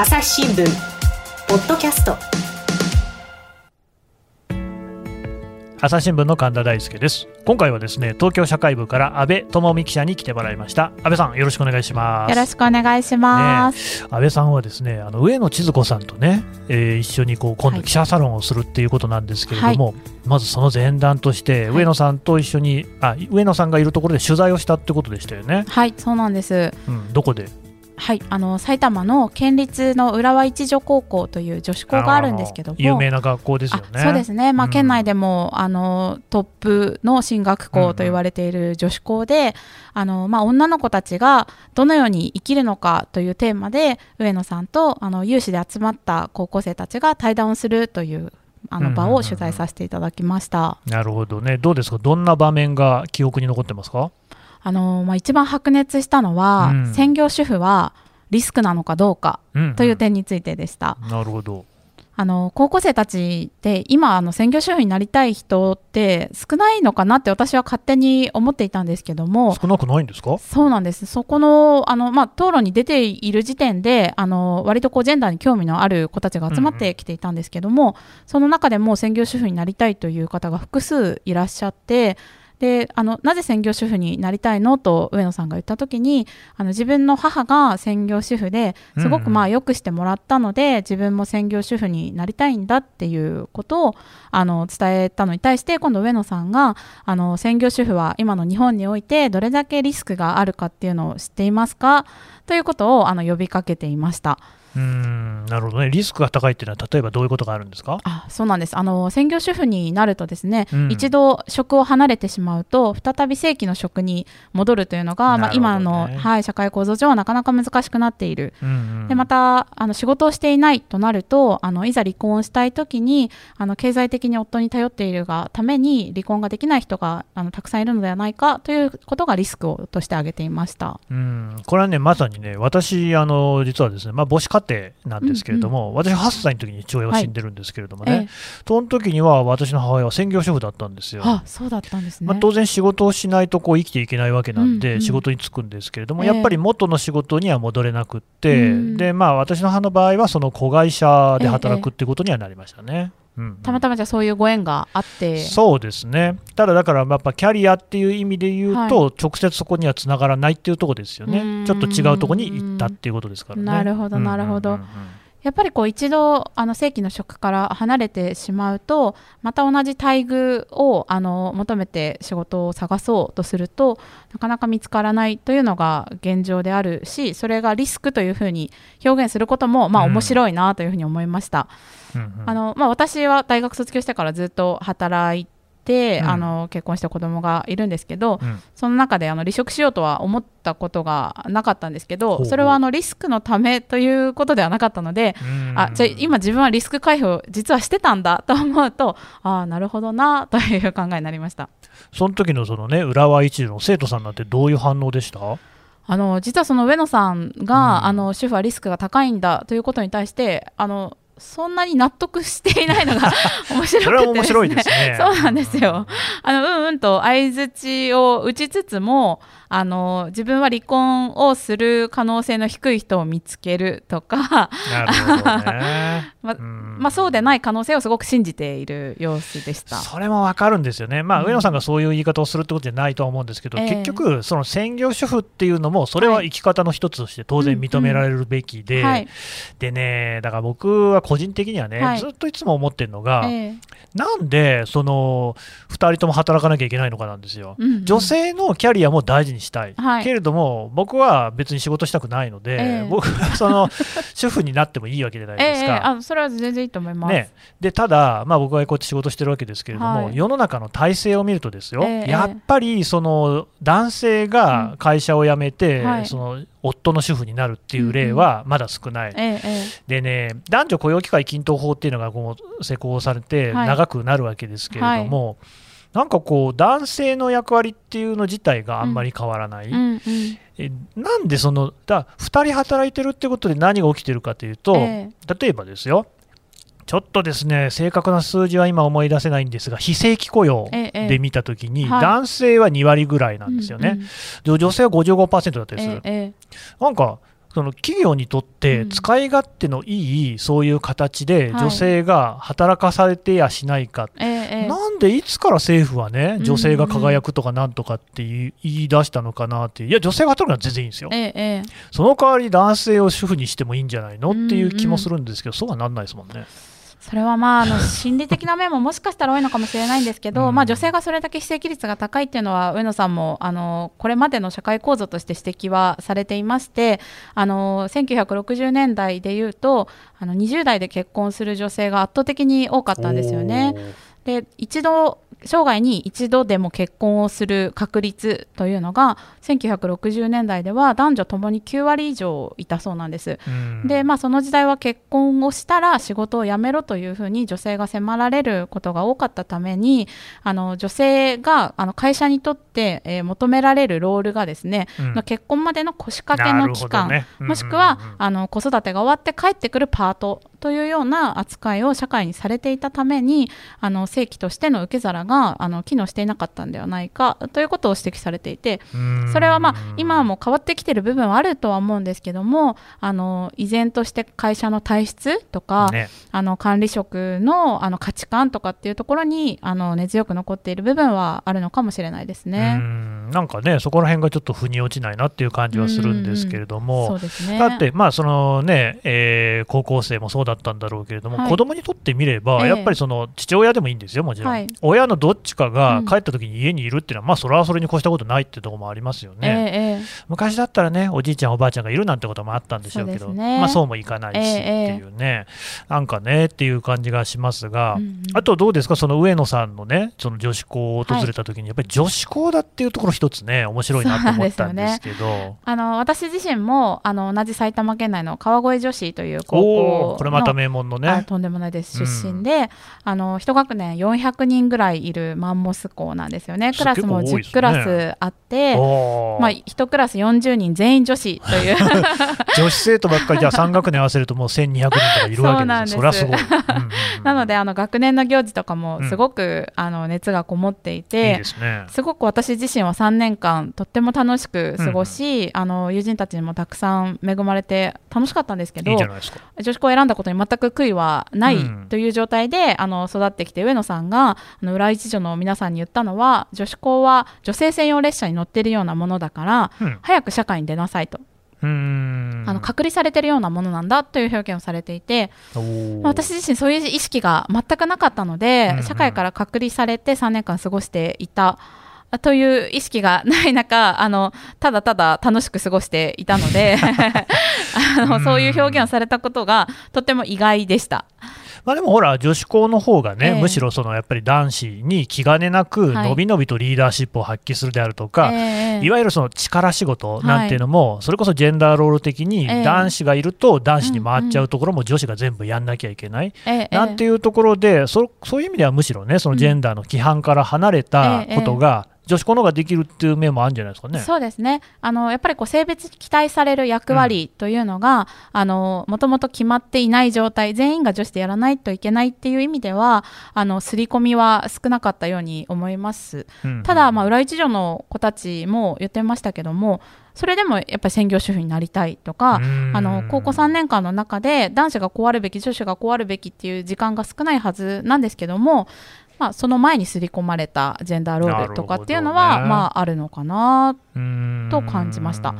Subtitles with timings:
[0.00, 0.64] 朝日新聞
[1.48, 2.16] ポッドキャスト。
[5.80, 7.26] 朝日新聞の神田大輔です。
[7.44, 10.92] 今回はですね東京社会部から安倍智美記者に来てもらいました。
[10.98, 12.30] 安倍さんよろしくお願いします。
[12.30, 19.94] よろしくお願いします、ね、安倍さんはですねあの上野千鶴子さんとね、えー、一緒にこう今度記者サロンをするっていうことなんですけれども、はい、
[20.26, 25.64] まずその前段として上野さんと一緒に、はい、あ上野さんがいるところで取材をしたってことでしたよね。
[25.68, 27.48] はいそうなんです、うん、どこで？
[27.98, 32.76] はいあの埼玉の県立の浦和一女高校という女子校があるんですけども。
[32.78, 34.00] 有名な学校ですよね。
[34.00, 39.54] そうですね、まあ、県内でも、あのトップの進学校と言われている女子校で、
[39.92, 48.32] あのまあ、女の子たちがどのように生きるのかというテーマで上野さんとあの有志で集まった高校生たちが対談をするという
[48.70, 51.58] あの場を取材させていただきました、なるほどね。
[51.58, 51.98] どうですか？
[51.98, 54.10] どんな場面が記憶に残ってますか？
[54.60, 57.92] あのまあ、一番白熱したのは、うん、専業主婦は
[58.30, 59.40] リスクなのかどうか
[59.76, 60.98] という点についてでした。
[61.00, 61.64] うんうん、なるほど。
[62.20, 70.36] あの高校生たちって今あの専業主婦になりたい人って少ないのかなって私は勝手に思っていたんですけども少なくないんですか？
[70.38, 71.06] そうなんです。
[71.06, 77.94] そこのあの、まあ、討論に出ている時点であの割とこうジェンダーに興味のある子たちが集まってきていたんですけども、うんうん、
[78.26, 82.18] その中でも専業主婦になりたいという方が複数いらっしゃって
[82.58, 84.78] であのなぜ専業主婦になりたいの？
[84.78, 93.94] と上野さんが言った時にあの自分の母が専業主婦ですごくまあよくしてもらったので、自分も専業主婦になりたいんだっていうことを
[94.30, 102.06] あの伝えたのに対して今度上野さんがあの専業主婦は今の日本においてどれだけリスクがあるかっていうのを知っていますか？
[102.46, 104.38] ということをあの呼びかけていました。
[104.78, 107.98] うんなるほどね、リスクが高いっていうのは、例えばどういうことがあるんですか？
[108.04, 108.78] あそうなんです。
[108.78, 118.72] あの、専業主婦になると、ですね、うん、一度職を離れてしまうと、再び正規の職に戻るというのが、ね、まあ、今の、はい、社会構造上はなかなか難しくなっている、うんう
[119.04, 131.00] ん、でまたあの仕事をしていないとなると、あのいざ離婚したいときにあの、経済的に夫に頼っているがために、離婚ができない人があのたくさんいるのではないかということがリスクをとして挙げていました。
[131.10, 131.56] うん。
[131.64, 138.28] これはね、まさにね、私、あの実はですね、まあ、母子家庭なんですけれども、うんうん、私、8歳の時に父親が死んでるんですけれどもね、はい、
[138.66, 141.22] その時には私の母親は専業主婦だったんですよ。
[141.24, 153.12] あそうだったんですね、まあ、当然、仕事をしないとこう生きていけないわけなんで、仕事に就くんですけれども、やっぱり元の仕事には戻れなくって、でまあ、私の母の場合は、その子会社で働くってことにはなりましたね。
[153.62, 155.38] たまたまじゃそういうご縁があって。
[155.38, 163.64] そうですね、ただだからやっぱキャリアっていう意味で言うと、はい、直接そこにはつながらないっていうところですよね、ちょっと違うところに行ったっていうことですからね。
[163.64, 164.78] なるほどなるほど、
[165.42, 173.98] やっぱりこう一度あの正規の職から離れてしまうとまた同じ待遇をあの求めて仕事を探そうとすると
[174.32, 178.72] なかなか見つからないというのが現状であるしそれがリスクというふうに
[179.04, 181.68] 表現することもまあ面白いなというふうに思いました。
[182.46, 185.46] あのまあ、私は大学卒業してからずっと働い
[185.84, 195.34] て、うん、あの結婚した子供がいるんですけど、うん、その中であの離職しようとは思ったことがなかったんですけどそれはあのリスクのためということではなかったので、
[195.74, 201.70] あじゃあ今自分はリスク回避を実はしてたんだと思うとああなるほどなという考えになりました。
[202.12, 205.40] その時のそのね浦和一の生徒さんなんてどういう反応でした？
[206.10, 213.32] あの実はその上野さんが、うん、あの主婦はリスクが高いんだということに対してあのそんなに納得していないのが
[213.70, 215.16] 面白くて、ね、それは面白いですね。
[215.20, 216.06] そうなんですよ。
[216.42, 219.40] あのうんうんと相づちを打ちつつも、
[219.70, 224.70] あの自分は離婚をする可能性の低い人を見つけるとか
[226.42, 226.54] ま
[226.98, 229.96] まあ、そうでない可能性をすごく信じている様子でした。
[229.96, 239.28] それも分かるんですよね、まあ、上野さんがそういう言い方をするってことじゃないとは思うんですけど、結局、その専業主婦っていうのも、それは生き方の一つとして当然認められるべきで、
[239.78, 243.74] でね、だから僕は個人的にはね、はい、ずっといつも思ってるのが、え
[244.14, 245.54] なんでその
[245.90, 253.90] 2人とも働かなきゃいけないのかなんですよ、うんうん、女性のキャリアも大事にしたい、はい、けれども、僕は別に仕事したくないので、えー、僕はその
[254.34, 256.16] 主婦になってもいいわけじゃないですか。
[256.18, 257.34] えそれは全然いいと思います。
[257.34, 269.60] ね、でただ、まあ、僕はこうやって仕事してるわけですけれども、はい、世の中の体制を見るとですよ、やっぱりその男性が会社を辞めて、うん、その夫の主婦になるっていう例はまだ少ない、うんうん、
[270.06, 275.56] でね男女雇用機会均等法っていうのがこう施行されて長くなるわけですけれども、はい、
[276.14, 279.88] なんかこう男性の役割っていうの自体があんまり変わらない。
[279.88, 280.20] うんうん。
[281.16, 286.26] なんでそのだ2人働いてるってことで何が起きてるかというと、えー、例えばですよ
[287.08, 294.18] ちょっとですね正確な数字は今思い出せないんですが非正規雇用で見たときに、男性は2割ぐらいなんですよね、
[294.66, 296.54] うんうん、女性は55%だったりする、
[297.00, 297.38] なんか
[297.72, 311.30] その企業にとって使い勝手のいいそういう形で女性が働かされてやしないか、はい、なんでいつから政府はね女性が輝くとかなんとかって言い出したのかなっていや女性が働くのは全然いいんですよ、
[312.10, 316.66] その代わり男性を主婦にしてもいいんじゃないのっていう気もするんですけど、そうはなんないですもんね。
[317.28, 327.20] それはまああの心理的な面ももしかしたら多いのかもしれないんですけど、うん、まあ、女性がそれだけ非正規率が高いっていうのは上野さんもあのこれまでの社会構造として指摘はされていまして
[327.54, 330.08] あの1960年代でいうと
[330.38, 333.94] あの20代で結婚する女性が圧倒的に多かったんですよね。
[334.44, 343.58] で一度生涯に一度でも結婚をする確率というのが1960年代では男女ともに9割以上いたそうなんです。
[344.04, 350.28] でまあその時代は結婚をしたら仕事を辞めろというふうに女性が迫られることが多かったために
[350.62, 363.70] あの女性があの会社にとって、えー、求められるロールがですね、うん、結婚までの腰掛けの期間、ね、もしくは、あの子育てが終わって帰ってくるパートというような扱いを社会にされていたために
[364.00, 369.00] あの正規としての受け皿があの機能していなかったんではないかということを指摘されていて
[369.52, 383.00] それはまあ今も変わってきている部分はあるとは思うんですけどもあの依然として会社の体質とか、ね、あの管理職のあの価値観とかっていうところにあの根強く残っている部分はあるのかもしれないですね。
[383.52, 387.38] なんかねそこら辺がちょっと腑に落ちないなっていう感じはするんですけれども、
[387.68, 422.18] ね、だってまあそのね、えー、高校生もそうだったんだろうけれども、はい、子供にとってみれば、やっぱりその父親でもいいんですよ、もちろん、はい、親のどっちかが帰った時に家にいるっていうのは、うん、まあ、それはそれに越したことないっていうところもありますよね、えー、昔だったらね、おじいちゃん、おばあちゃんがいるなんてこともあったんでしょうけど、そう、ね,、まあ、そうもいかないしっていうね、えー、なんかねっていう感じがしますが、うんうん、あとどうですか、その上野さんのね、その女子校を訪れた時に、やっぱり女子校だっていうところ、一つね、面白いなと思ったんですけど、ね、あの私自身もあの同じ埼玉県内の川越女子という高校これまた名門のね、とんでもないです。
[422.24, 422.88] 出身で、うん、
[423.24, 426.92] あの一学年400人ぐらいいるマンモス校なんですよね。
[426.92, 431.96] クラスも10クラスあって、まあ、1クラス40人全員女子という。
[432.76, 436.56] 女子生徒ばっかりじゃあ 3学年合わせるともう1200人とかいるわけですそれはすごい、
[437.44, 451.78] なのであの学年の行事とかもすごく、うん、あの熱がこもっていてす、ね,、ごく私自身は3年間とっても楽しく過ごし、うん、あの友人たちにもたくさん恵まれて楽しかったんですけど女子校を選んだことに全く悔いはない
[452.08, 461.40] という状態で、うん、あの育ってきて上野さんがあの浦一女の皆さんに言ったのは女子校は女性専用列車に乗ってるようなものだから、うん、早く社会に出なさいと。
[461.80, 465.52] あの隔離されてるようなものなんだという表現をされていて
[466.24, 471.78] 私自身そういう意識が全くなかったので、うんうん、社会から隔離されて3年間過ごしていた
[472.42, 476.96] という意識がない中 あのただただ楽しく過ごしていたので
[478.20, 481.24] あのそういう表現をされたことがとても意外でした。
[481.88, 488.52] まあ、でもほら、女子校の方がね、えー、むしろそのやっぱり男子に気兼ねなく、のびのびとリーダーシップを発揮するであるとか、は
[489.00, 504.20] い、いわゆるその力仕事なんていうのも、はい、それこそジェンダーロール的に、男子がいると男子に回っちゃうところも女子が全部やんなきゃいけない、えー、なんていうところでそ、そういう意味ではむしろね、そのジェンダーの規範から離れたことが、女子校の方ができるっていう面もあるんじゃないですかね。
[504.20, 504.82] そうですね。
[505.00, 516.46] あのやっぱりこう性別期待される役割というのが、うん、あのもともと決まっていない状態、全員が女子でやらないといけないっていう意味では、あの刷り込みは少なかったように思います。
[516.64, 520.02] うんうん、ただまあ裏一条の子たちも言ってましたけども。
[520.38, 522.60] それでもやっぱり専業主婦になりたいとか
[522.92, 528.86] あの高校3年間の中で男子がこうあるべき女子がこうあるべきっていう時間が少ないはずなんですけども
[529.38, 533.96] まあ、その前に刷り込まれたジェンダーロールとかっていうのは、ね、まあ、あるのかな
[534.70, 535.54] と感じました。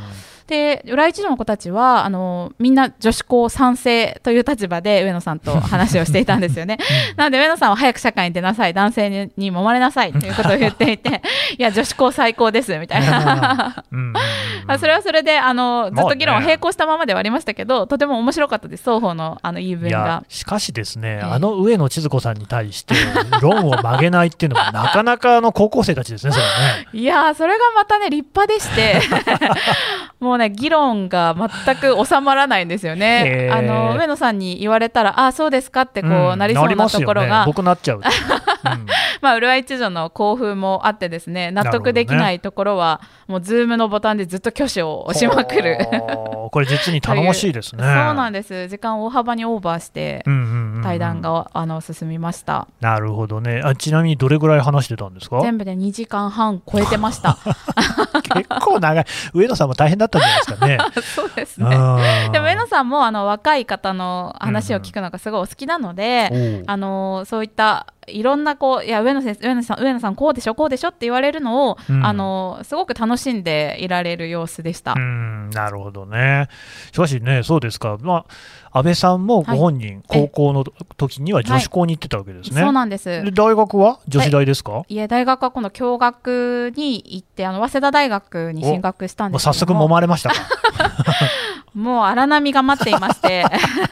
[0.49, 6.79] で浦一条の子たちはあのみんな女子校賛成という立場で上野さんと話をしていたんですよね。
[7.17, 8.73] なので上野さんは早く社会に出なさい。
[8.73, 10.13] 男性にに揉まれなさい。
[10.13, 11.23] ということを言っていて
[11.59, 13.85] いや女子校最高ですみたいな。
[14.79, 20.25] それはそれであのずっと議論は並行したままではありましたけど、とても面白かったです双方のあの言い分が。
[20.29, 22.95] しかしですね、えー、あの上野千鶴子さんに対して
[23.43, 26.89] 論を曲げないっていうのは なかなかの高校生たちですねそれね。
[26.95, 29.03] いやそれがまたね立派でして。
[30.21, 31.35] もうね議論が
[31.67, 33.51] 全く収まらないんですよね。
[33.53, 38.01] あの上野さんに言われたらあそうですかってこう、うん、なりそうなところが、ね、僕なっちゃう。
[38.01, 38.87] うん、
[39.23, 45.79] まあ浦和一条の興奮もあってですね納得できないところは、ね、もうズームのボタンでずっと挙手を押しまくる。
[46.51, 47.83] これ実に頼もしいですね。
[47.85, 48.69] そうなんです。
[48.69, 50.25] 時間大幅にオーバーして、
[50.83, 52.67] 対談が、あの進みました。
[52.81, 53.61] なるほどね。
[53.65, 55.41] あちなみにどれぐらい話してたんですか？
[55.41, 57.37] 全部で2時間半超えてました。
[58.35, 59.05] 結構長い。
[59.35, 60.79] 上野さんも大変だったんじゃないですかね。
[61.03, 61.69] そうですね。
[62.33, 66.39] でも上野さんもあの若い方の話を聞くのがすごいお好きなので、うん。
[66.39, 66.63] う。
[66.63, 74.95] ん、あのそういったいろんなこういや上野先生上野さん上野さんこうでしょこうでしょって言われるのを、うん、あのすごく楽しんでいられる様子でした。
[74.97, 76.49] うんなるほどね。
[76.93, 77.97] しかしねそうですか。
[78.01, 78.27] ま
[78.73, 80.65] あ安倍さんもご本人、はい、高校の
[80.97, 82.57] 時には女子校に行ってたわけですね。
[82.57, 83.05] はい、そうなんです。
[83.25, 83.99] で大学は？
[84.09, 84.85] 女子大ですか？
[84.89, 90.35] いえ大学は今度共学に行ってあの早稲田大学に進学したんですけど早速揉まれましたか。
[91.75, 93.45] もう荒波が待っていまして。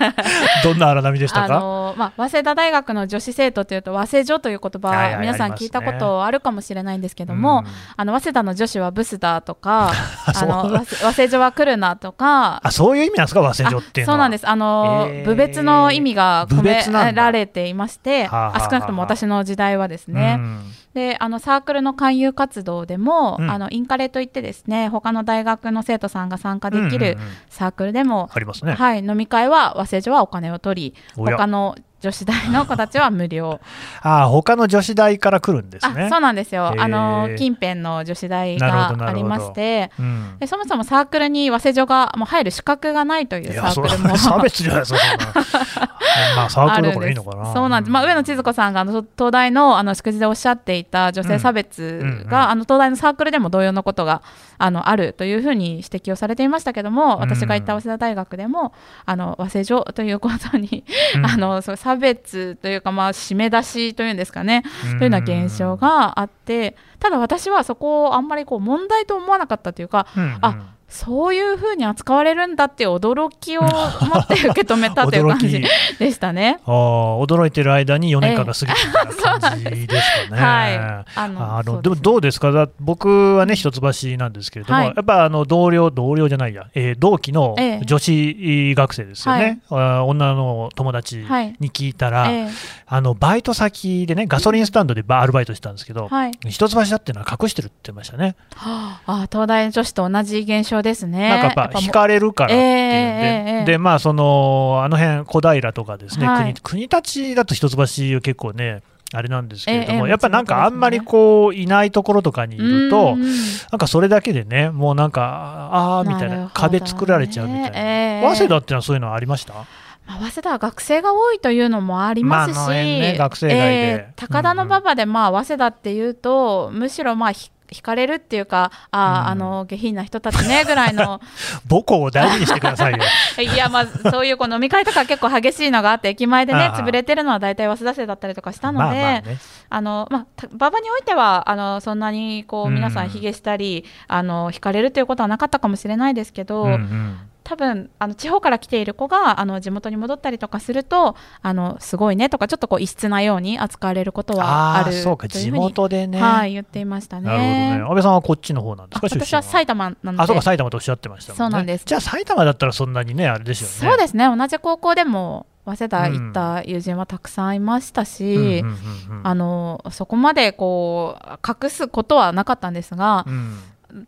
[0.64, 7.64] どんな荒波でしたか、あのまあ、早稲田大学の女子生徒というと早稲女という言葉、皆さん聞いたことあるかもしれないんですけども、
[7.96, 9.92] あの早稲田の女子はブスだとか
[10.26, 12.60] あの早稲女は来るなとか。
[12.62, 14.16] あそういう意味なんですか早稲女っていうのは？
[14.16, 14.48] そうなんです。
[14.48, 20.40] あの、えー、部別の意味が込められていましてあ少なくとも私の時代はですね、
[20.96, 27.18] であのサークルの勧誘活動でも、うん、あのインカレといってですね他の大学の生徒さんが参加できる
[27.50, 33.60] サークルでも、ありますね、はい、飲み会は早稲女はお金を取り他の女子大の子たちは無料。
[34.00, 36.08] ああ他の女子大から来るんですね。
[36.10, 36.74] そうなんですよ。
[36.78, 44.16] あの近辺の女子大がありまして、うん、でそもそもサークルに早稲女がもう入る資格がないというサークルも。
[44.18, 44.98] 差別じゃないですか
[46.36, 47.52] まあサークルだからいいのかな。
[47.52, 54.22] そうなんです、まあ、上野千鶴子さんがあの東大のあの祝辞でおっしゃっていた女性差別が、あの東大のサークルでも同様のことが
[54.58, 58.72] あのあるというふうに指摘をされていましたけども私が行った早稲田大学でも
[59.04, 60.84] あの早稲女ということに、
[61.22, 75.64] あのそう差別というか、まあ、締め出しというんですかね、というような現象があってただ私はそこをあんまりこう問題と思わなかったというか、うんうん、あそういうふうに扱われるんだって驚きを持って受け止めたという感じ
[75.98, 76.60] でしたね。
[76.64, 78.72] あ驚いてる間に4年間が過ぎ。
[79.22, 80.42] た感じですかね。
[80.42, 80.76] はい、
[81.16, 82.68] あのあのでもどうですか？
[82.80, 91.16] 僕はね一橋なんですけれども、はい、やっぱあの同僚同僚じゃないや、えー、同期の女子学生ですよね、はい、女の友達
[91.60, 92.46] に聞いたら、はい
[92.88, 98.36] あのバイト先でねガソリンスタンドでアルバイトしてたんですけど、はい、一橋だっていうのは隠してるって言ってましたね。
[98.54, 101.28] はあ、あ東大女子と同じ現象ですね。
[101.28, 108.82] なんかやっぱ惹かれるからっていうんで、えー、でまあそのあの辺小平とかですね、はい、国国立だと一橋は結構ね。
[109.12, 119.54] あれなんですけれども、えー、やっぱなんかあんまりこういないところとかにいると、なんかそれだけでね、もうなんか、ああみたいな、壁作られちゃうみたいな、えー、早稲田っていうのはそういうのはありました？
[119.54, 127.32] まあ、早稲田は学生が多いというのもありますし、まあね、学生えー、高田馬場でまあ早稲田っていうと、むしろまあ
[127.70, 131.20] 惹かれるっていうか、あ、うん、あの下品な人たちねぐらいの。
[131.68, 132.98] 母校を大事にしてくださいよ。
[133.42, 139.22] いやまあそういうこう飲み会とか結構激しいのがあって駅前でね潰れてるのは大体早稲田生だったりとかしたので、
[139.68, 156.20] あのまあ馬場においてはあのそんなにこう皆さん卑下したり、うん、あの惹かれるということはなかったかもしれないですけど、うんうん多分あの地方から来ている子があの地元に戻ったりとかするとあのすごいねとかちょっとこう異質なように扱われることはあるそうか地元でね。
[156.20, 157.26] はい言っていましたね。
[157.28, 157.82] なるほどね。
[157.82, 160.22] 安倍さんはこっちの方なんですか私は埼玉なので。
[160.24, 161.84] あそうか埼玉とおっしゃってました、ね、そうなんです。
[161.86, 163.90] じゃあ埼玉だったらそんなにねあれですよね。
[163.90, 164.26] そうですね。
[164.26, 168.64] 同じ高校でも早稲田行った友人はたくさんいましたし、
[169.24, 173.58] あのそこまでこう隠すことはなかったんですが、うん、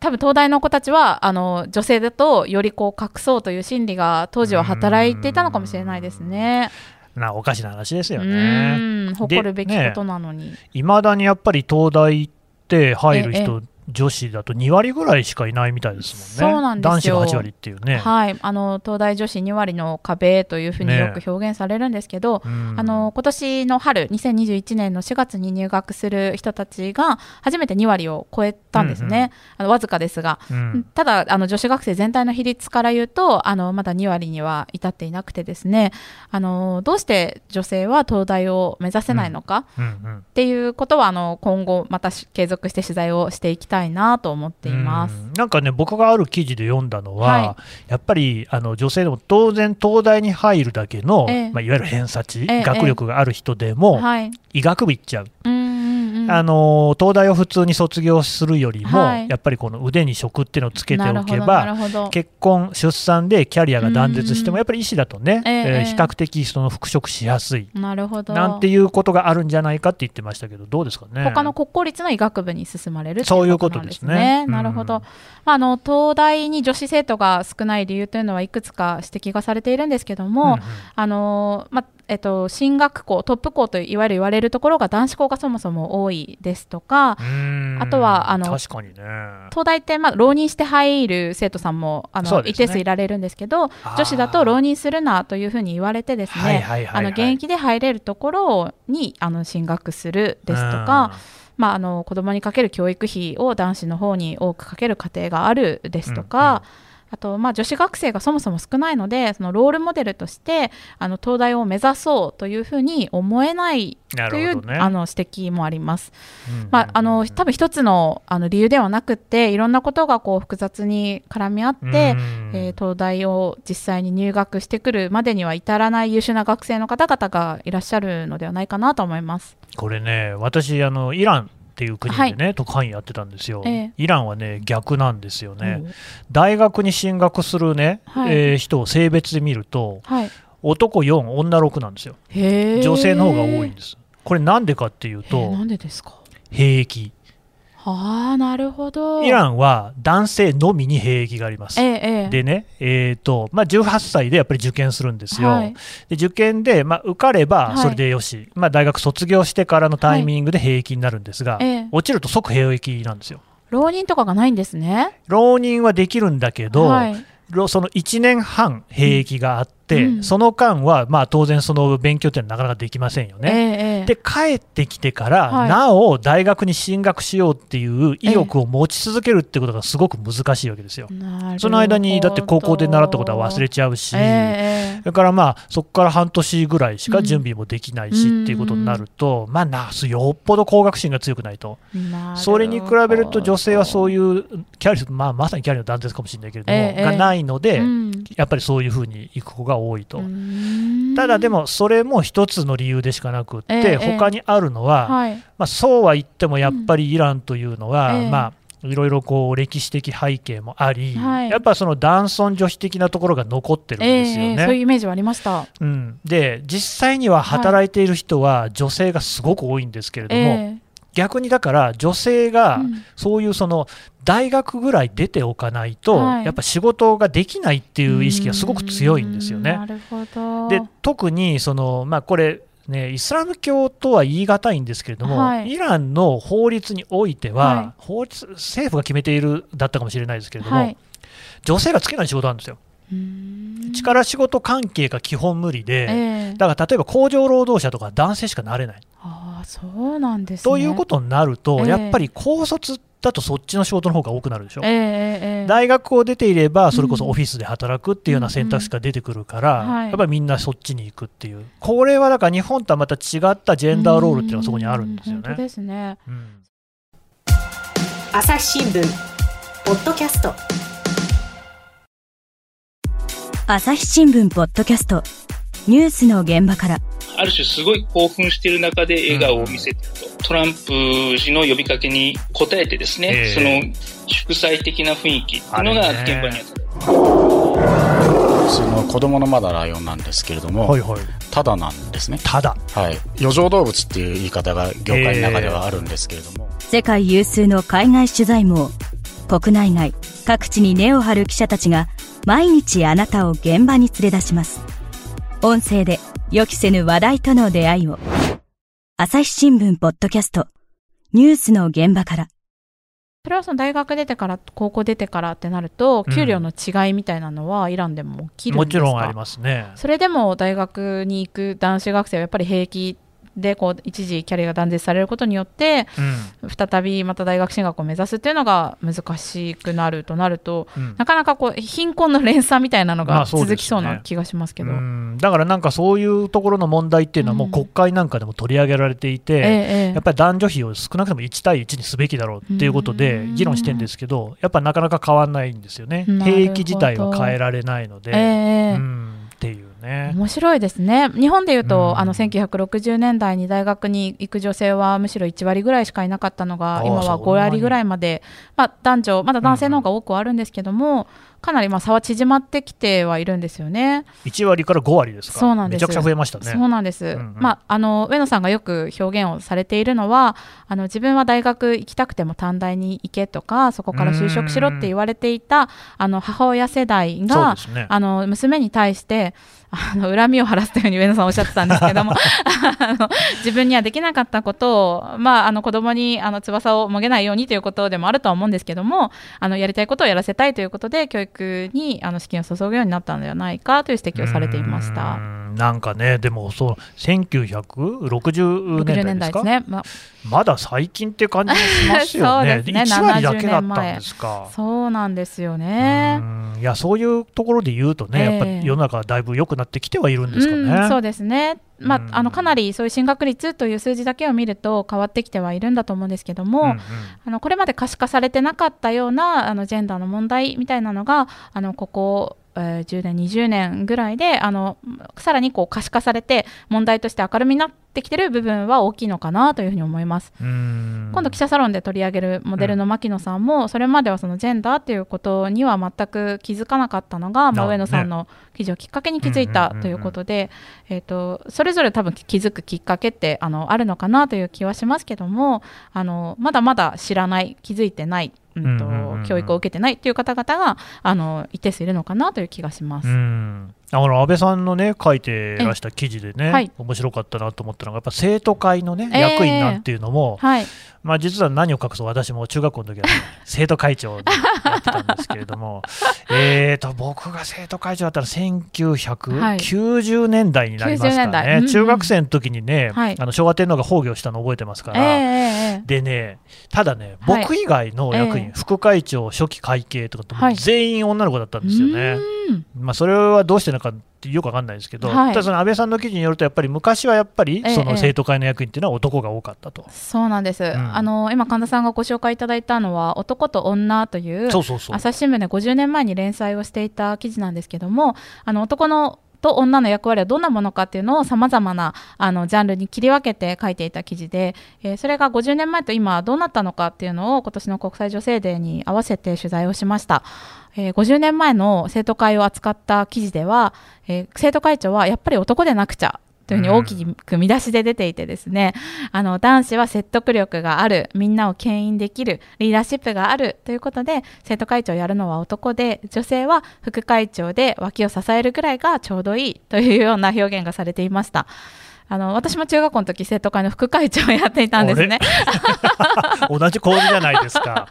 [0.00, 6.70] 多分東大の子たちはあの女性だとよりこう隠そうという心理が当時は働いていたのかもしれないですね。
[7.14, 9.12] なおかしな話ですよね。
[9.16, 10.54] 誇るべきことなのに。
[10.74, 12.30] いま、ね、だにやっぱり東大っ
[12.68, 16.54] て入る人女子だと2割ぐらいしかいないみたいですもんね。
[16.54, 17.16] そうなんですよ。
[17.16, 17.96] 男子が8割っていうね。
[17.96, 29.16] はい、あの東大女子2割の壁というふうによく表現されるんですけど、ね、あの今年の春2021年の4月に入学する人たちが初めて2割を超えたんですね。
[29.18, 35.92] うんうん、あのわずかですが、うん、ただあの女子学生全体の比率から言うとあのまだ2割には至っていなくてですね、
[36.30, 45.12] あのどうして女性は東大を目指せないのか、うんうんうん、っていうことはあの今後また継続して取材をしていきたいたいなと思っています。
[45.36, 47.56] なんかね、僕がある記事で読んだのは、は
[47.88, 54.00] い、やっぱりあの女性でも当然、東大に入るだけの、えまあ、いわゆる偏差値、え、学力がある人でも、
[54.52, 55.26] 医学部行っちゃう。
[56.28, 61.76] あの東大を普通に卒業するよりも、はい、やっぱりこの腕に職っていうのをつけておけば
[62.10, 67.68] 結婚出産でキャリアが断絶してもやっぱり医師だとね、えー、えー、比較的その復職しやすい。
[67.74, 68.34] なるほど。
[68.34, 71.24] なんていうことがあるんじゃないかって言ってましたけどどうですかね。
[71.24, 74.46] 他の国公立の医学部に進まれるそういうことですね。
[74.46, 75.02] なるほど、
[75.44, 80.60] まあ、あの東大に女子生徒が少ない理由というのはいくつか指摘がされているんですけども、うんうん、
[80.94, 87.16] あのまあえっと、進学校トップ校といわゆる言われるところが男子校がそもそも多いですとかあ
[87.90, 88.58] とはあのね、
[89.50, 96.64] 東大って、まあ、浪人して入る生徒さんもあの、ね、一定数いられるんですけど女子だと浪人するなというふうに言われてですね
[97.10, 101.12] 現役で入れるところにあの進学するですとか。
[101.58, 106.62] まあ、あの子供にかける教育費を男子の方に多くかける家庭があるですとか、うんうん
[107.10, 113.96] あと、まあ、女子学生がそもそも少ないのでそのロールモデルとしてあの東大を目指そうというふうに思えない
[114.30, 116.12] という、ね、あの指摘もあります。
[116.70, 122.16] まあ、あの多分一つのあの理由ではなくていろんなことがこう複雑に絡み合って、
[122.52, 129.56] えー、東大を実際に入学してくるまでには至らない優秀な学生の方々がいらっしゃるのではないかなと思います。
[129.76, 135.92] これね私あのイランっていう国でね、はい、特派員やってたんですよ、えー、イランはね逆なんですよね、うん、
[136.32, 140.30] 大学に進学するね、はい、えー、人を性別で見ると、はい、
[140.60, 142.16] 男4女6なんですよ。
[142.34, 143.96] 女性の方が多いんです。
[144.24, 146.16] これなんでかっていうとなんでですか？
[146.50, 147.12] 兵役
[147.84, 151.80] あなるほどイランは男性のみに兵役があります。
[151.80, 155.48] ええ、でね、えーとまあ、18歳でやっぱり受験するんですよ。
[155.48, 155.74] はい、
[156.08, 163.40] で受験で、まあ、受かればそれでよし、はい、まあ、大学卒業してからのタイミングで兵役になるんですが、はい、落ちると即兵役なんですよ。
[163.70, 165.20] 浪人とかがないんですね。
[165.28, 166.88] 浪人はできるんだけど、
[167.68, 174.00] その1年半兵役があって、うん、その間は、まあ、当然その勉強ってなかなかできませんよね。
[174.00, 181.08] えー、で帰ってきてから、はい、なお大学に進学しようっていう意欲を持ち続けるってことがすごく難しいわけですよ。
[181.58, 191.78] その間にだって高校で習ったことは忘れちゃうし、えー、それからまあそこから半年ぐらいしか準備もできないし、っていうことになると、まあなよっぽど高学心が強くないと。
[192.36, 194.44] それに比べると女性はそういう
[194.78, 197.82] キャリア、まあ、まさにキャリアの断絶かもしれないけれども、えー、がないので、
[198.36, 200.20] やっぱりそういうふうに行く子が多いと。
[201.16, 208.52] ただでもそれも一つの理由でしかなくって、えー、他にあるのは、はい、まあ、そうは言ってもやっぱりイランというのは、うん、まあ
[208.86, 214.52] いろいろこう歴史的背景もあり、はい、やっぱその男尊女卑的なところが残ってるんですよね。
[214.52, 220.67] えー、そういうイメージはありました、うん、で実際には働いている人は女性がすごく多いんですけれども、えー
[221.18, 222.80] 逆にだから女性が
[223.16, 223.88] そういうその
[224.22, 229.80] 大学ぐらい出ておかないと、やっぱ仕事ができないっていう意識がすごく強いんですよね。
[230.70, 240.96] で特にその、まあ、これね、イスラム教とは言い難いんですけれども、はい、イランの法律においては、はい、法律政府が決めているだったかもしれないですけれども、はい、
[241.64, 242.78] 女性がつけない仕事なんですよ。
[243.10, 249.00] 力仕事関係が基本無理で、えー、だから例えば工場労働者とか男性しかなれない。
[249.20, 265.42] あそうなんです、ね、ということになると、えー、やっぱり高卒だとそっちの仕事の方が多くなるでしょ、えー、大学を出ていればそれこそオフィスで働くっていうような選択肢が出てくるから、うんうん、やっぱりみんなそっちに行くっていう、これはだから日本とはまた違ったジェンダーロールっていうのがそこにあるんですよね。
[265.44, 266.46] 本当ですね、うん、
[268.32, 269.02] 朝日新聞
[269.84, 270.67] ポッドキャスト
[273.70, 275.22] 朝日新聞ポッドキャスト。
[275.86, 276.96] ニュースの現場から。
[277.36, 283.94] ある種すごい興奮している中で笑顔を見せてると、トランプ氏の呼びかけに応えてですね、えー、その
[284.26, 286.76] 祝祭的な雰囲気っていうのが現場にあった。
[288.70, 292.40] その子供のまだライオンなんですけれども、はいはい、ただなんですね。
[292.42, 292.74] ただ。
[292.94, 293.18] はい。
[293.38, 296.70] 余剰動物っていう言い方が業界の中ではあるんですけれども。
[296.78, 298.90] 世界有数の海外取材網、
[299.46, 300.14] 国内外、
[300.46, 302.08] 各地に根を張る記者たちが、
[302.46, 304.80] 毎日あなたを現場に連れ出します。
[305.62, 306.18] 音声で
[306.50, 308.18] 予期せぬ話題との出会いを。
[309.16, 310.68] 朝日新聞ポッドキャスト、
[311.32, 312.48] ニュースの現場から。
[313.44, 323.16] それはその大学出てから高校出てからってなると、給料の違いみたいなのはイランでも起きるんですか、もちろんありますねそれでも大学に行く男子学生はやっぱり平気
[323.58, 326.06] でこう一時キャリアが断絶されることによって、
[326.62, 335.00] うん、再びまた大学進学を目指すっていうのが難しくなるとなると、うん、なかなかこう貧困の連鎖みたいなのが続きそうな気がしますけど、まあ
[335.32, 346.24] ね、だからなんかそういうところの問題っていうのはもう国会なんかでも取り上げられていて、うん、やっぱり男女比を少なくとも1対1にすべきだろうっていうことで議論してるんですけどやっぱなかなか変わらないんですよね。
[346.44, 348.30] 兵役自体は変えられないので。
[348.34, 350.32] えーっていうね。
[350.36, 351.28] 面白いですね。
[351.30, 358.42] 日本でいうと、うん、あの1960年代に大学に行く女性はむしろ1割ぐらいしかいなかったのが、今は5割ぐらいまで、
[358.76, 361.26] まあ、男女、まだ男性の方が多くはあるんですけども、
[361.60, 364.24] かなりまあ差は縮まってきてはいるんですよね。
[364.44, 365.58] 1割から5割ですか。
[365.58, 366.00] そうなんです。
[366.00, 366.66] めちゃくちゃ増えましたね。
[366.66, 379.54] そうなんです、うんうん、まあ、あの上野さんがよく表現をされているのはあの自分は大学行きたくても短大に行けとかそこから就職しろって言われていたあの母親世代が、ね、あの娘に対して
[379.90, 382.32] あの恨みを晴らすというふうに上野さんおっしゃってたんですけども
[382.98, 395.38] あの自分にはできなかったことを、まあ、あの子供にあの翼をもげないようにということでもあるとは思うんですけどもあのやりたいことをやらせたいということで教育にあの資金を注ぐようになったのではないかという指摘をされていました
[395.74, 400.02] なんかねでもそう1960年代ですね、ま
[400.44, 402.76] まだ最近って感じしますよね。
[402.86, 403.02] ね。
[403.02, 404.68] 1割だけだったんですか。
[404.70, 406.40] そうなんですよね。
[406.78, 411.02] いやそういうところで言うとね、やっぱり世の中だいぶ良くなってきてはいるんですかね。
[411.02, 411.78] うん、そうですね。
[412.00, 417.00] まあ、あのかなりそういう進学率という数字だけを見ると変わってきてはいるんだと思うんですけども、うんうん、
[417.46, 424.96] あのこれまで可視化されてなかったようなあのジェンダーの問題みたいなのがあのここえー、10年20年ぐらいであの
[425.36, 430.52] さらにこう可視化されて問題として明るみになってきてる部分は大きいのかなというふうに思います。
[430.60, 440.70] 今度記者サロンで取り上げるモデルの牧野さんも、うん、それまではそのジェンダーっていうことには全く気づかなかったのが、まあ、上野さんの記事をきっかけに気づいたということで、
[441.08, 448.52] えーと、それぞれ多分気づくきっかけってあのあるのかなという気はしますけどもあのまだまだ知らない気づいてない
[448.84, 453.28] うんと教育を受けてないっていう方々があの一定数いるのかなという気がします。
[453.28, 460.86] うんあの安倍さんのね書いてらした記事でね、はい、面白かったなと思ったのがやっぱ生徒会のね、役員なんていうのも、はい、
[461.22, 463.32] まあ、実は何を隠そう私も中学校の時は、ね、
[463.66, 464.50] 生徒会長で
[464.84, 466.00] やってたんですけれども
[466.50, 476.56] えと僕が生徒会長だったら1990年代になりますからね、はい、中学生の時にね、あの昭和天皇が崩御したの覚えてますから、えー、でね
[476.90, 482.57] ただね僕以外の役員、副会長初期会計とか全員女の子だったんですよね。
[482.98, 510.42] まあ、それはどうしてなかってよくわかんないですけど、はい、ただその安倍さんの記事によると、やっぱり昔はやっぱりその生徒会の役員っていうのは男が多かったと、ええ、そうなんです、うん、あの今、神田さんがご紹介いただいたのは、男と女という朝日新聞で50年前に連載をしていた記事なんですけども、あの男のと女の役割はどんなものかっていうのをさまざまなあのジャンルに切り分けて書いていた記事で、えー、それが50年前と今どうなったのかっていうのを今年の国際女性デーに合わせて取材をしました。
[510.96, 513.94] えー、50年前の生徒会を扱った記事では、
[514.26, 531.66] えー、生徒会長はやっぱり男でなくちゃというふうに大きく見出しで出ていてですね、うん、あの男子は説得力があるみんなを牽引できるリーダーシップがあるということで生徒会長をやるのは男で女性は副会長で脇を支えるぐらいがちょうどいいというような表現がされていました。
[532.30, 535.38] あの私も中学校の時生徒会の副会長をやっていたんですね。
[536.68, 538.08] 同じ構図じゃないですか、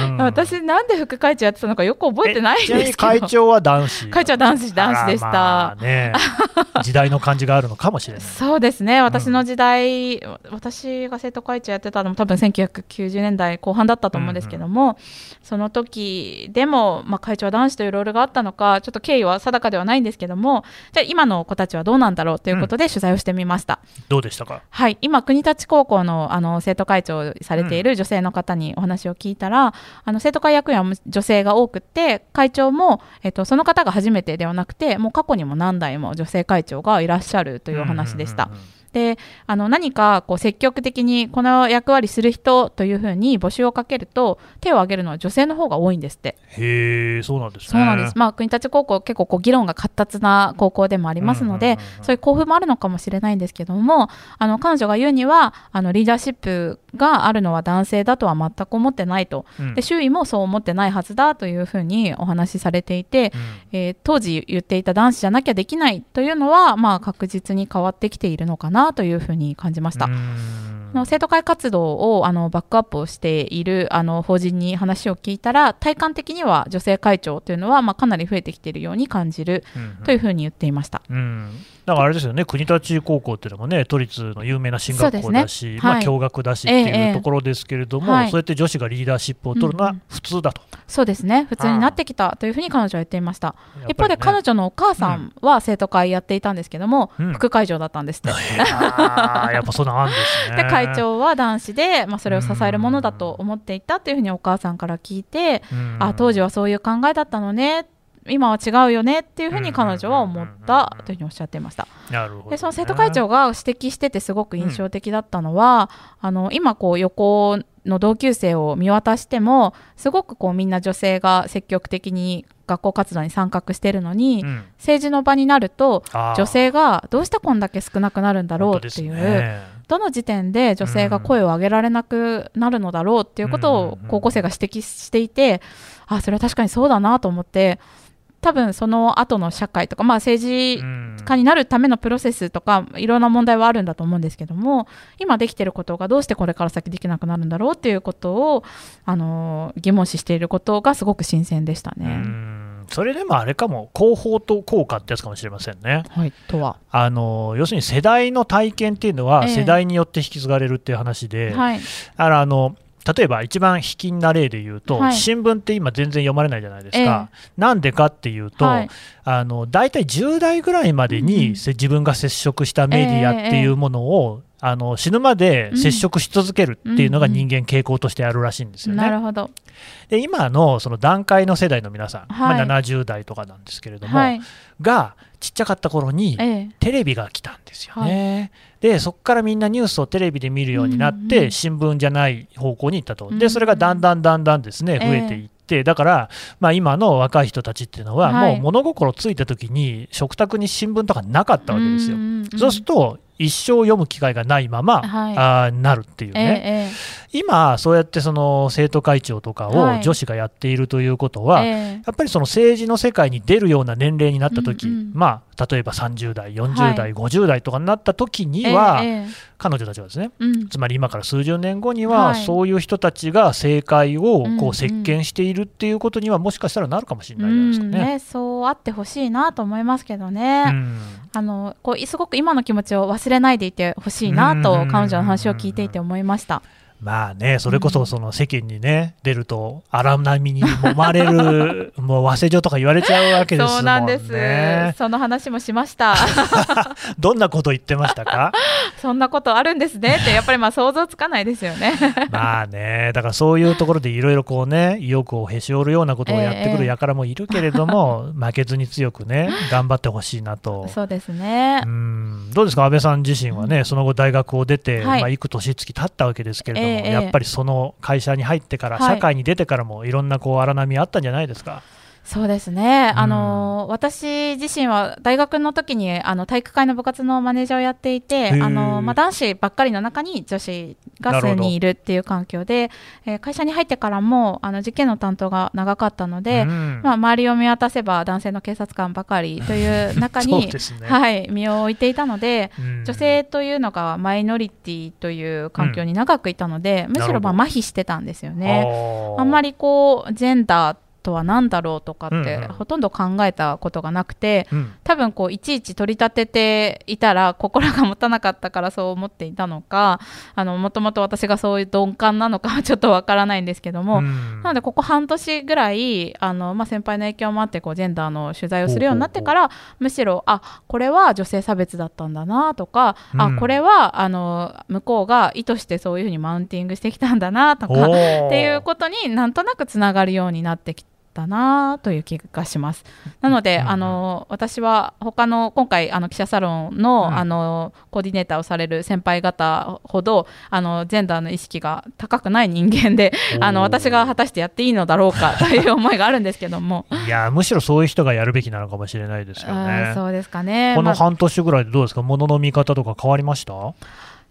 [0.00, 3.20] うん、私なんで副会長やってたのかよく覚えてないんですけど。
[3.20, 4.10] 会長は男子。
[4.10, 6.12] 会長は男子男子でした、ね、
[6.82, 8.22] 時代の感じがあるのかもしれない。
[8.22, 9.00] そうですね。
[9.00, 14.96] 私の時代、うん、私が生徒会長やってたのも多分1990年代後半だったと思うんですけども、うんうん、
[15.42, 23.51] その時でも、まあ、会長は男子というロールがあったのかちょっと経緯は定かではないんですけどもじゃあ今の子たちはどうなんだろうということで取材をしてみました、
[24.08, 24.62] どうでしたか？
[24.70, 24.98] はい。
[25.00, 29.72] 今国立高校のあの生徒会長されている女性の方にお話を聞いたら、うん、
[30.04, 38.44] あの生徒会役員は女性が多くて会長も、えっと、その方が初めてではなくてもう過去にも何代も女性会長がいらっしゃるというお話でした。
[38.44, 46.36] うんうんうんうんであの何かこう積極的にこの役割する人というふうに募集をかけると手を挙げるのは女性の方が多いんですって。
[46.48, 47.68] へえそうなんですね。
[47.70, 48.16] そうなんです。
[48.16, 63.32] まあ国立高校結構こう議論が活発な高校でもありますので、そういう興奮もあるのかもしれないんですけどもあの彼女が言うにはあのリーダーシップがあるのは男性だとは全く思ってないと、うん、で周囲もそう思ってないはずだというふうにお話しされていて、
[63.72, 70.08] うん、えー、当時言っていた男子じゃなきゃできないというのは、まあ、確実に変わってきているのかなというふうに感じました。
[70.94, 79.64] の生徒会活動をあのバックアップをしているあの法人に話を聞いたら体感的には女性会長というのは、まあ、かなり増えてきているように感じる
[80.04, 81.02] というふうに言っていました。
[81.08, 81.50] うんうん
[81.84, 85.78] だからあれですよね、国立高校っていうのもね、都立の有名な進学校だし、ね。
[85.80, 93.56] はい、まあ、共学だしっていうところですけれども、ええそうやって女子がリーダーシップを取るのは普通だと、うん、そうですね、普通になってきたというふうに彼女は言っていました。
[93.78, 98.28] ね、一方で、彼女のお母さんは生徒会やっていたんですけども、うん、副会長だったんですって。
[98.62, 100.56] やっぱそんなあんですね。
[100.62, 105.62] で、会長は男子で、まあ、それを支えるものだと思っていたというふうにお母さんから聞いて、
[105.98, 108.01] あ当時はそういう考えだったのねって。
[108.28, 111.88] 今は違うよねっていうふうに彼女は思ったというふうにおっしゃっていました。
[112.50, 115.90] でその生徒会長が指摘しててすごく印象的だったのは、
[116.22, 126.04] うん、あの今こう横の同級生を見渡してもすごくこうみんな女性が積極的に学校活動に参画してるのに、うん、政治の場になると
[126.36, 135.60] 女性がどうしてこんだけ少なくなるんだろうっていう、ね、どの時点で女性が声を上げられなくなるのだろうっていうことを高校生が指摘していて、
[136.06, 137.78] あそれは確かにそうだなと思って
[138.42, 140.82] 多分その後の社会とか、まあ、政治
[141.24, 148.64] 家になるためのプロセスとかいろんな問題はあるんだと思うんですけども今できていることがどうしてこれから先できなくなるんだろうっていうことを
[149.04, 152.62] あの疑問視していることがすごく新鮮でしたね。
[152.88, 156.02] それでもあれかも、広報と効果ってやつかもしれませんね。
[156.10, 156.76] はい、とは。
[156.90, 161.80] あの要するに世代の体験っていうのは、世代によって引き継がれるっていう話で、えーはい、
[162.16, 168.88] あの例えば一番卑近な例で言うと、はい、新聞って今全然読まれないじゃないですか、ええ、なんでかっていうと、はい、
[169.24, 179.02] あの大体10代ぐらいまでに、うん、自分が接触したメディアっていうものを、え、あの死ぬまで接触し続けるっていうのが人間傾向としてあるらしいんですよね。
[179.02, 179.50] なるほど。
[180.08, 184.20] で今のその段階の世代の皆さん、はい、まあ、70代とかなんですけれども、
[184.80, 186.38] がちっちゃかった頃に
[186.78, 188.52] テレビが来たんですよね。
[188.82, 202.16] でそこからみんなニュースをテレビで見るようになって、新聞じゃない方向に行ったと、でそれがだんだんだんだんですね増えていって、だから、まあ、今の若い人たちっていうのは、もう物心ついた時に食卓に新聞とかなかったわけですよ。
[202.58, 206.90] そうすると一生読む機会がないまま、はい、あなるっていうね、
[207.32, 219.26] ええ、今、そうやってその生徒会長とかを女子がやっているということは、はい、やっぱりその政治の世界に出るような年齢になった時、うんうん、まあ例えば30代、40代、はい、50代とかになった時には、え、
[219.58, 227.98] 彼女たちはですね、うん、つまり今から数十年後には、そういう人たちが政界をこう席巻しているっていうことには、もしかしたらなるかもしれないですかね。
[227.98, 230.64] うんねそうあってほしいなと思いますけどね。
[230.68, 230.98] うん。
[231.34, 236.62] あのこうすごく今の気持ちを忘れないでいてほしいなと彼女の話を聞いていて思いました。
[237.02, 243.76] まあね、それこそその世間にね、出ると荒波に揉まれる、 もう和製女とか言われちゃうわけですもんね。
[243.76, 244.98] そうなんです。
[244.98, 246.14] その話もしました。
[247.18, 248.52] どんなこと言ってましたか？
[249.02, 251.94] そんなことあるんですねって、やっぱりまあ想像つかないですよね。
[252.30, 260.86] まあね、だからそういうところでいろいろこうね、意欲をへし折るようなことをやってくる輩もいるけれども、えー、負けずに強くね、頑張ってほしいなと。
[260.86, 261.82] そうですね。
[261.84, 271.82] うんどうですか、安倍さん自身はね、うん、その後大学を出て、はい、まあ、幾年月経ったわけですけれども、やっぱりその会社に入ってから、社会に出てからもいろんなこう荒波あったんじゃないですか。
[272.24, 282.90] そうですね、うん、あの私自身は大学の時にあの体育会の部活のマネージャーをやっていてあの、まあ、男子ばっかりの中に女子が数人いるっていう環境で、
[283.26, 290.68] えー、会社に入ってからもあの事件の担当が長かったので、うん、まあ、周りを見渡せば男性の警察官ばかりという中に
[291.00, 298.86] ね、はい、身を置いていたので、うん、女性というのがマイノリティという環境に長くいたので、むしろまあ麻痺してたんですよね。
[299.38, 310.20] あんまりこうジェンダーとは何だろうとかってほとんど考えたことがなくて、うん、多分こういちいち取り立てていたら心が持たなかったから そう思っていたのか
[310.56, 328.06] もともと私がそういう鈍感なのかは ちょっとわからないんですけども、うん、なのでここ半年ぐらいあの、まあ、先輩の影響もあってこうジェンダーの取材をするようになってからむしろあこれは女性差別だったんだなとか、うん、あこれはあの向こうが意図してそういうふうにマウンティングしてきたんだなとかっ
[328.48, 331.11] ていうことになんとなくつながるようになってきて。
[331.32, 333.04] ったなという気がします。
[333.40, 347.06] なので、うん、あの私は他の今回あの記者サロンのうん、あのコーディネーターをされる先輩方ほどあのジェンダーの意識が高くない人間で、あの私が果たしてやっていいのだろうか という思いがあるんですけども。
[347.26, 350.12] いやむしろそういう人がやるべきなのかもしれないですよね。
[350.14, 350.94] そうですかね。
[350.96, 353.72] この半年ぐらいでどうですか、ものの見方とか変わりました？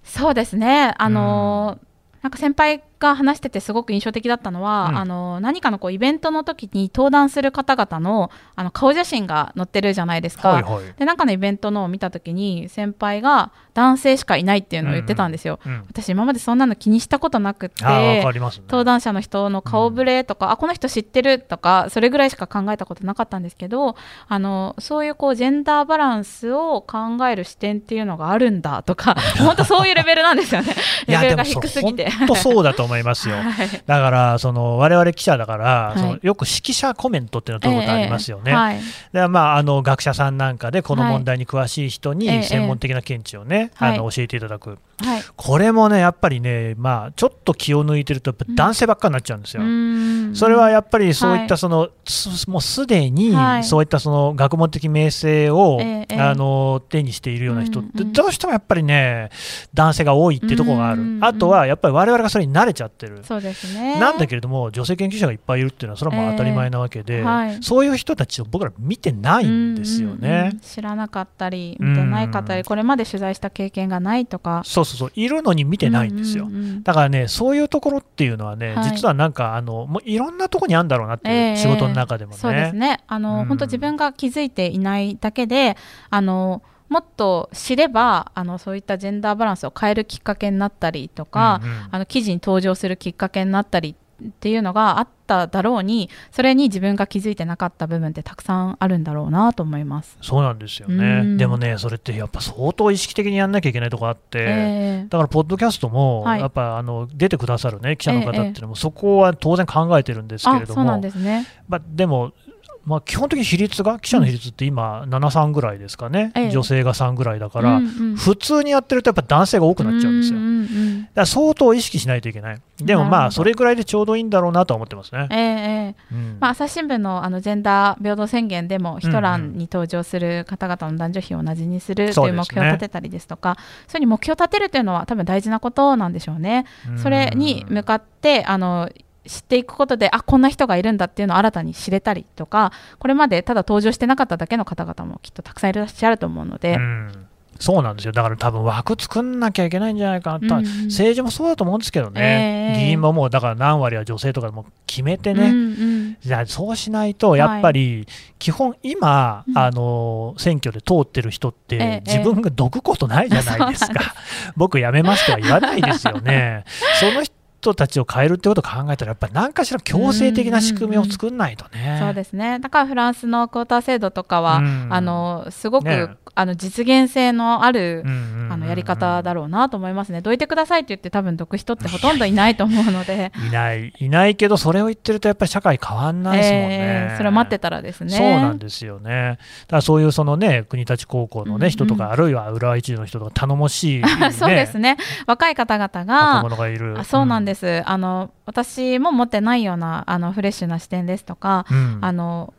[0.04, 0.94] そうですね。
[0.98, 1.88] あの、うん、
[2.24, 10.50] なんか先輩が話しててすごく印象的だったのは、うん、あの何かのこうイベントの時に登壇する方々のあの顔写真が載ってるじゃないですか。
[10.50, 15.60] はいはい、でなんかのイベントのを見た時に先輩が男性しかいないっていうのを言ってたんですよ。
[15.66, 23.96] うんうん、私今までそんなの気にしたことなくて、ね、登壇者の人の顔ぶれとか、うん、あこの人知ってるとかそれぐらいしか考えたことなかったんですけど
[24.28, 30.76] あのそういうこうジェンダーバランスを考える視点っていうのがあるんだとか 本当そういうレベルなんですよね。
[31.08, 32.10] レベルが低すぎて。
[32.10, 33.36] 本当そうだと思いますよ。
[33.38, 38.52] はい、だからその我々記者だから、はい、そのよく指揮者コメントっていうのを取ることありますよね。
[38.52, 38.80] えーはい、
[39.14, 44.78] でまああの学者さんなんかでこの問題に詳しい人に専門的な見地をね、あの教えていただく。
[45.04, 49.64] はい、これもね、やっぱりね、まあ、ちょっと気を抜いてると、男性ばっかりになっちゃうんですよ。
[49.64, 59.30] うん、それはやっぱりそういったその、はい、もうすでにそういったその学問的名声を、あの手にしているような人って、どうしてもやっぱりね、
[59.74, 63.24] 男性が多いっていうところがある、あとはやっぱり我々がそれに慣れちゃちゃってる。
[63.24, 64.00] そうですね。
[64.00, 74.62] なんだけれども女性研究者がいっぱいいるっていうのはそれはまあ当たり前なわけで、えーはい、そういう人たちを僕ら見てないんですよね、うんうんうん、知らなかったり見てない方り、これまで取材した経験がないとか。
[74.65, 75.12] そうそうそう。
[75.15, 83.00] いるのに見てないんですよ、うんうんうん、だからねそういうところっていうのはね、はい、実はなんかあのもういろんなところにあるんだろうなっていう、仕事の中でもね、そうですね。
[83.08, 85.78] あの、うん、本当自分が気づいていないだけで
[86.10, 86.62] あの
[86.92, 100.18] もっと知ればあのそういったジェンダーバランスを変えるきっかけになったりとか、うんうん、あの記事に登場するきっかけになったりっていうのがあっただろうにそれに自分が気づいてなかった部分ってたくさんあるんだろうなと思います。
[100.22, 110.74] そうなんですよね、でもねそれってやっぱ相当意識的にやんなきゃいけないとこあって、えー、だからポッドキャストも、やっぱあの出てくださるね記者の方っていうのも、そこは当然考えてるんですけれども。
[110.76, 112.34] そうなんですね、まあ、でも
[112.84, 120.39] まあ、基本的に比率が記者の比率って今、7、3ぐらいですかね、ええ、女性が3ぐらいだから、うんうん、普通にやってるとやっぱ男性が多くなっちゃうんですよ。
[120.39, 126.38] うんうんうん、だから相当意識しないといけない、でもまあ、それぐらいでちょうどいいんだろうなと思ってますね、ええうん。
[126.39, 136.65] まあ、朝日新聞のあのジェンダー平等宣言でも、一欄に登場する方々の男女比を同じにするという目標を立てたりですとか、そういうふうに目標を立てるというのは、多分大事なことなんでしょうね。
[136.98, 138.89] それに向かってあの
[139.28, 146.76] 知っていくことであこんな人がいるんだっていうのを新たに知れたりとかこれまでただ登場してなかっただけの方々もきっとたくさんいらっしゃると思うので。
[146.76, 147.28] うん。
[147.62, 148.12] そうなんですよ。
[148.12, 150.40] だから多分枠作んなきゃいけないんじゃないかな。
[150.40, 155.70] と、うん、政治もそうだと思うんですけどね、えー、議員ももうだから何割は女性とかも決めてね、うんう
[156.10, 158.08] ん、じゃそうしないとやっぱり
[158.40, 166.64] 基本今、あの選挙で通ってる人って自分がどくことないじゃないですか、 えー、僕辞めますとは言わないですよね。
[167.00, 172.00] その人人たちを変えるってことを考えたら、やっぱり何かしら強制的な仕組みを作んないとね。
[172.02, 178.04] そうですねだからフランスのクォーター制度とかは、あのすごく、ね、あの実現性のある、
[178.50, 180.21] あのやり方だろうなと思いますね。
[180.21, 183.32] どいてくださいって言って多分どく人ってほとんどいないと思うので。
[183.47, 186.67] いないいないけどそれを言ってるとやっぱり社会変わんないですもんね。
[186.71, 188.17] えー、それを待ってたらですね。
[188.17, 189.38] そうなんですよね。
[189.67, 194.97] だからそういうそのね国立高校のね、人とかあるいは浦和一の人とか頼もしい、ね、 そうですね。
[195.28, 197.04] 若い方々が若者がいる。
[197.04, 197.51] そうなんです。
[197.86, 201.66] あの私も持ってないようなあのフレッシュな視点ですとか、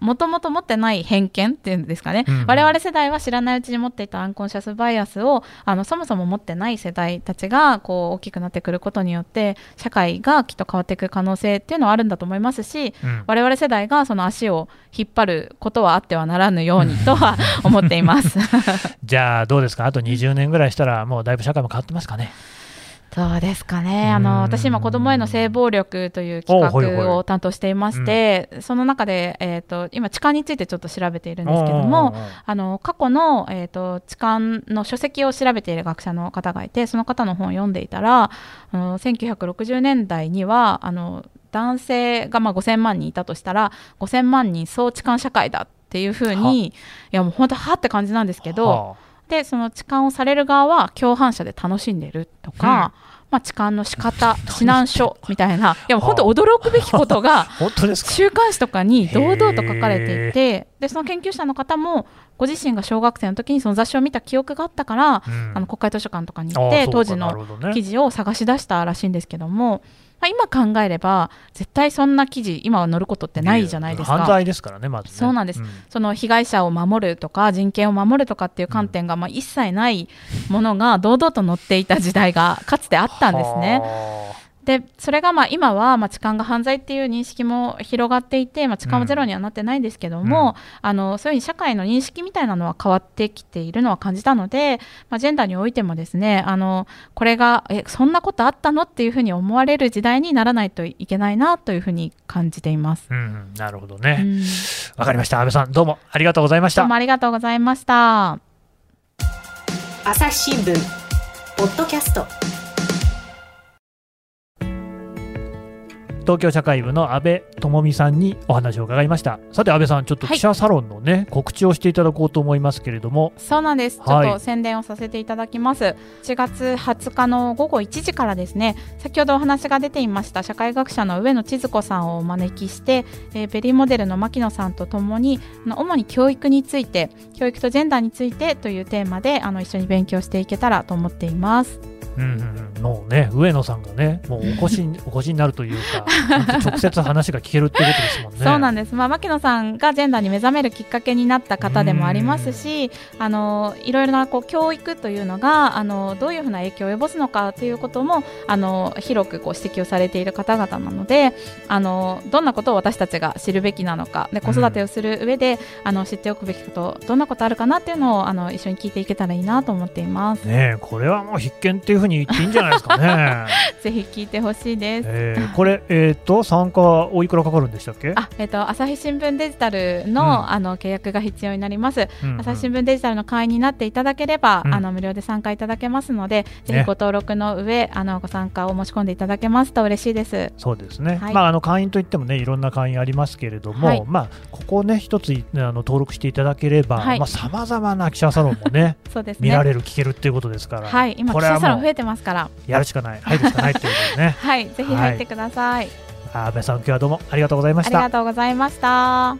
[0.01, 18.39] もともと持ってない偏見っていうんですかね、うんうん、我々世代は知らないうちに持っていたアンコンシャスバイアスをあのそもそも持ってない世代たちがこう大きくなってくることによって社会がきっと変わっていく可能性っていうのはあるんだと思いますし、うん、我々世代がその足を引っ張ることはあってはならぬようにとは 思っています。
[19.05, 19.87] じゃあどうですか？
[19.87, 22.33] あと20年ぐらいしたらもうだいぶ社会も変わってますかね？
[23.15, 24.11] そうですかね。
[24.11, 32.15] あの私今子どもへの性暴力という企画を担当していまして、うん、その中で、えーと、今痴漢についてちょっと調べているんですけども
[32.47, 38.31] あの過去の、えーと、痴漢の書籍を調べている学者の方がいてその方の本を読んでいたら
[38.73, 46.73] あの1960年代にはあの男性がまあ5000万人いたとしたら5000万人総痴漢社会だっていうふうにい
[47.11, 48.97] やもう本当はって感じなんですけど。
[49.33, 52.69] でその痴漢をされる側は共犯者で楽しんでるとか、うん、
[53.31, 55.75] まあ、痴漢の仕方 指南書みたいな。
[55.89, 57.47] いや本当驚くべきことが
[57.97, 69.81] 週刊誌とかに堂々と書かれていてでその研究者の方もご自身が小学生の時にその雑誌を見た記憶があったから、うん、あの国会図書館とかに行って当時の記事を探し出したらしいんですけども。
[70.23, 74.19] まあ、今考えれば絶対そんな記事今は載ることってないじゃないですか。
[74.19, 80.09] 犯罪ですからねまず、ね、そうなんです、うん、その被害者を守るとか人権を守るとかっていう観点が、まあ、一切ない
[80.49, 83.83] ものが堂々と載っていた時代がかつてあったんですね。
[84.65, 94.79] でそれがまあ今はまあ痴漢が犯罪っていう認識も広がっていて、まあ、痴漢はゼロにはなってないんですけども、うん、あのそういうふうに社会の認識みたいなのは変わってきているのは感じたので、
[95.11, 103.07] まあ、ジェンダーにおいてもですねあのこれがえそんなことあったのっていうふうに思われる時代にならないといけないなというふうに感じています。
[103.11, 104.11] うん、なるほどね。
[104.11, 105.41] わ、うん、かりました。
[105.41, 105.99] 安倍さんどうも。
[106.11, 106.83] ありがとうございました。
[106.83, 108.39] どうもありがとうございました。
[110.05, 110.75] 朝日新聞
[111.57, 112.52] ポッドキャスト
[116.23, 119.39] 東京社会部の安倍智美さんにお話を伺いました。
[119.53, 123.33] さて安倍さんちょっと記者サロンのね、はい、告知をしていただこうと思いますけれども。
[123.37, 125.95] そうなんです、はい、ちょっと宣伝をさせていただきます。
[126.23, 133.05] 4月20日の午後1時からですね先ほどお話が出ていました社会学者の上野千鶴子さんをお招きして、
[133.35, 141.81] えー、ベリーモデルの牧野さんとともに主に教育について教育とジェンダーについてというテーマであの一緒に勉強していけたらと思っています
[142.17, 146.07] うんうん、もうね上野さんがねもうお越し お越しになるというか
[146.65, 148.39] 直接話が聞けるってことですもんね。
[148.45, 148.95] そうなんです。
[148.95, 161.33] まあ牧野さんがジェンダーに目覚めるきっかけになった方でもありますし、あのいろいろなこう教育というのがあのどういうふうな影響を及ぼすのかということもあの広くこう指摘をされている方々なので、
[161.69, 170.45] あのどんなことを私たちが知るべきなのか、で子育てをする上で、あの知っておくべきことどんなことあるかなっていうのをあの一緒に聞いていけたらいいなと思っています。
[170.45, 173.47] ねこれはもう必見っていうふうに言っていいんじゃないですかね。
[173.83, 175.09] ぜひ聞いてほしいです。
[175.09, 178.13] えー、これえっ、ー、と参加はおいくらかかるんでしたっけ？
[178.15, 182.09] あえっ、ー、と朝日新聞デジタルの、うん、あの契約が必要になります。
[182.23, 190.53] うんうん、朝日新聞デジタルの会員になっていただければ、うん、あの無料で参加いただけますので、ぜひご登録の上、あのご参加を申し込んでいただけますと嬉しいです。
[190.57, 191.19] そうですね。
[191.21, 202.51] はい、まああの会員といってもねいろんな会員ありますけれども、はい、まあここね一つあの登録していただければ、はい、まあさまざまな記者サロンもね そうですね見られる聞けるっていうことですから、はい、今記者サロン増えてますから。
[202.67, 203.21] やるしかない。
[203.23, 204.37] 入るしかないっていうことでね。
[204.41, 205.89] はい、ぜひ入ってください。
[206.33, 207.99] 安倍さん今日はどうもありがとうございました。
[207.99, 209.37] ありがとうございました。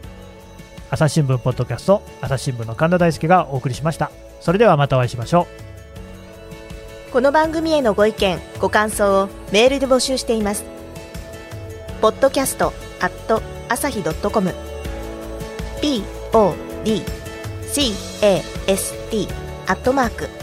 [0.91, 4.11] 朝日新聞ポッドキャスト朝日新聞の神田大輔がお送りしました。
[4.41, 5.47] それではまたお会いしましょ
[7.09, 7.11] う。
[7.11, 10.63] この番組へのご意見ご感想をメールで募集しています。
[12.01, 14.53] ポッドキャストアット朝日ドットコム。
[16.31, 16.73] Podcast
[19.67, 20.42] アットマーク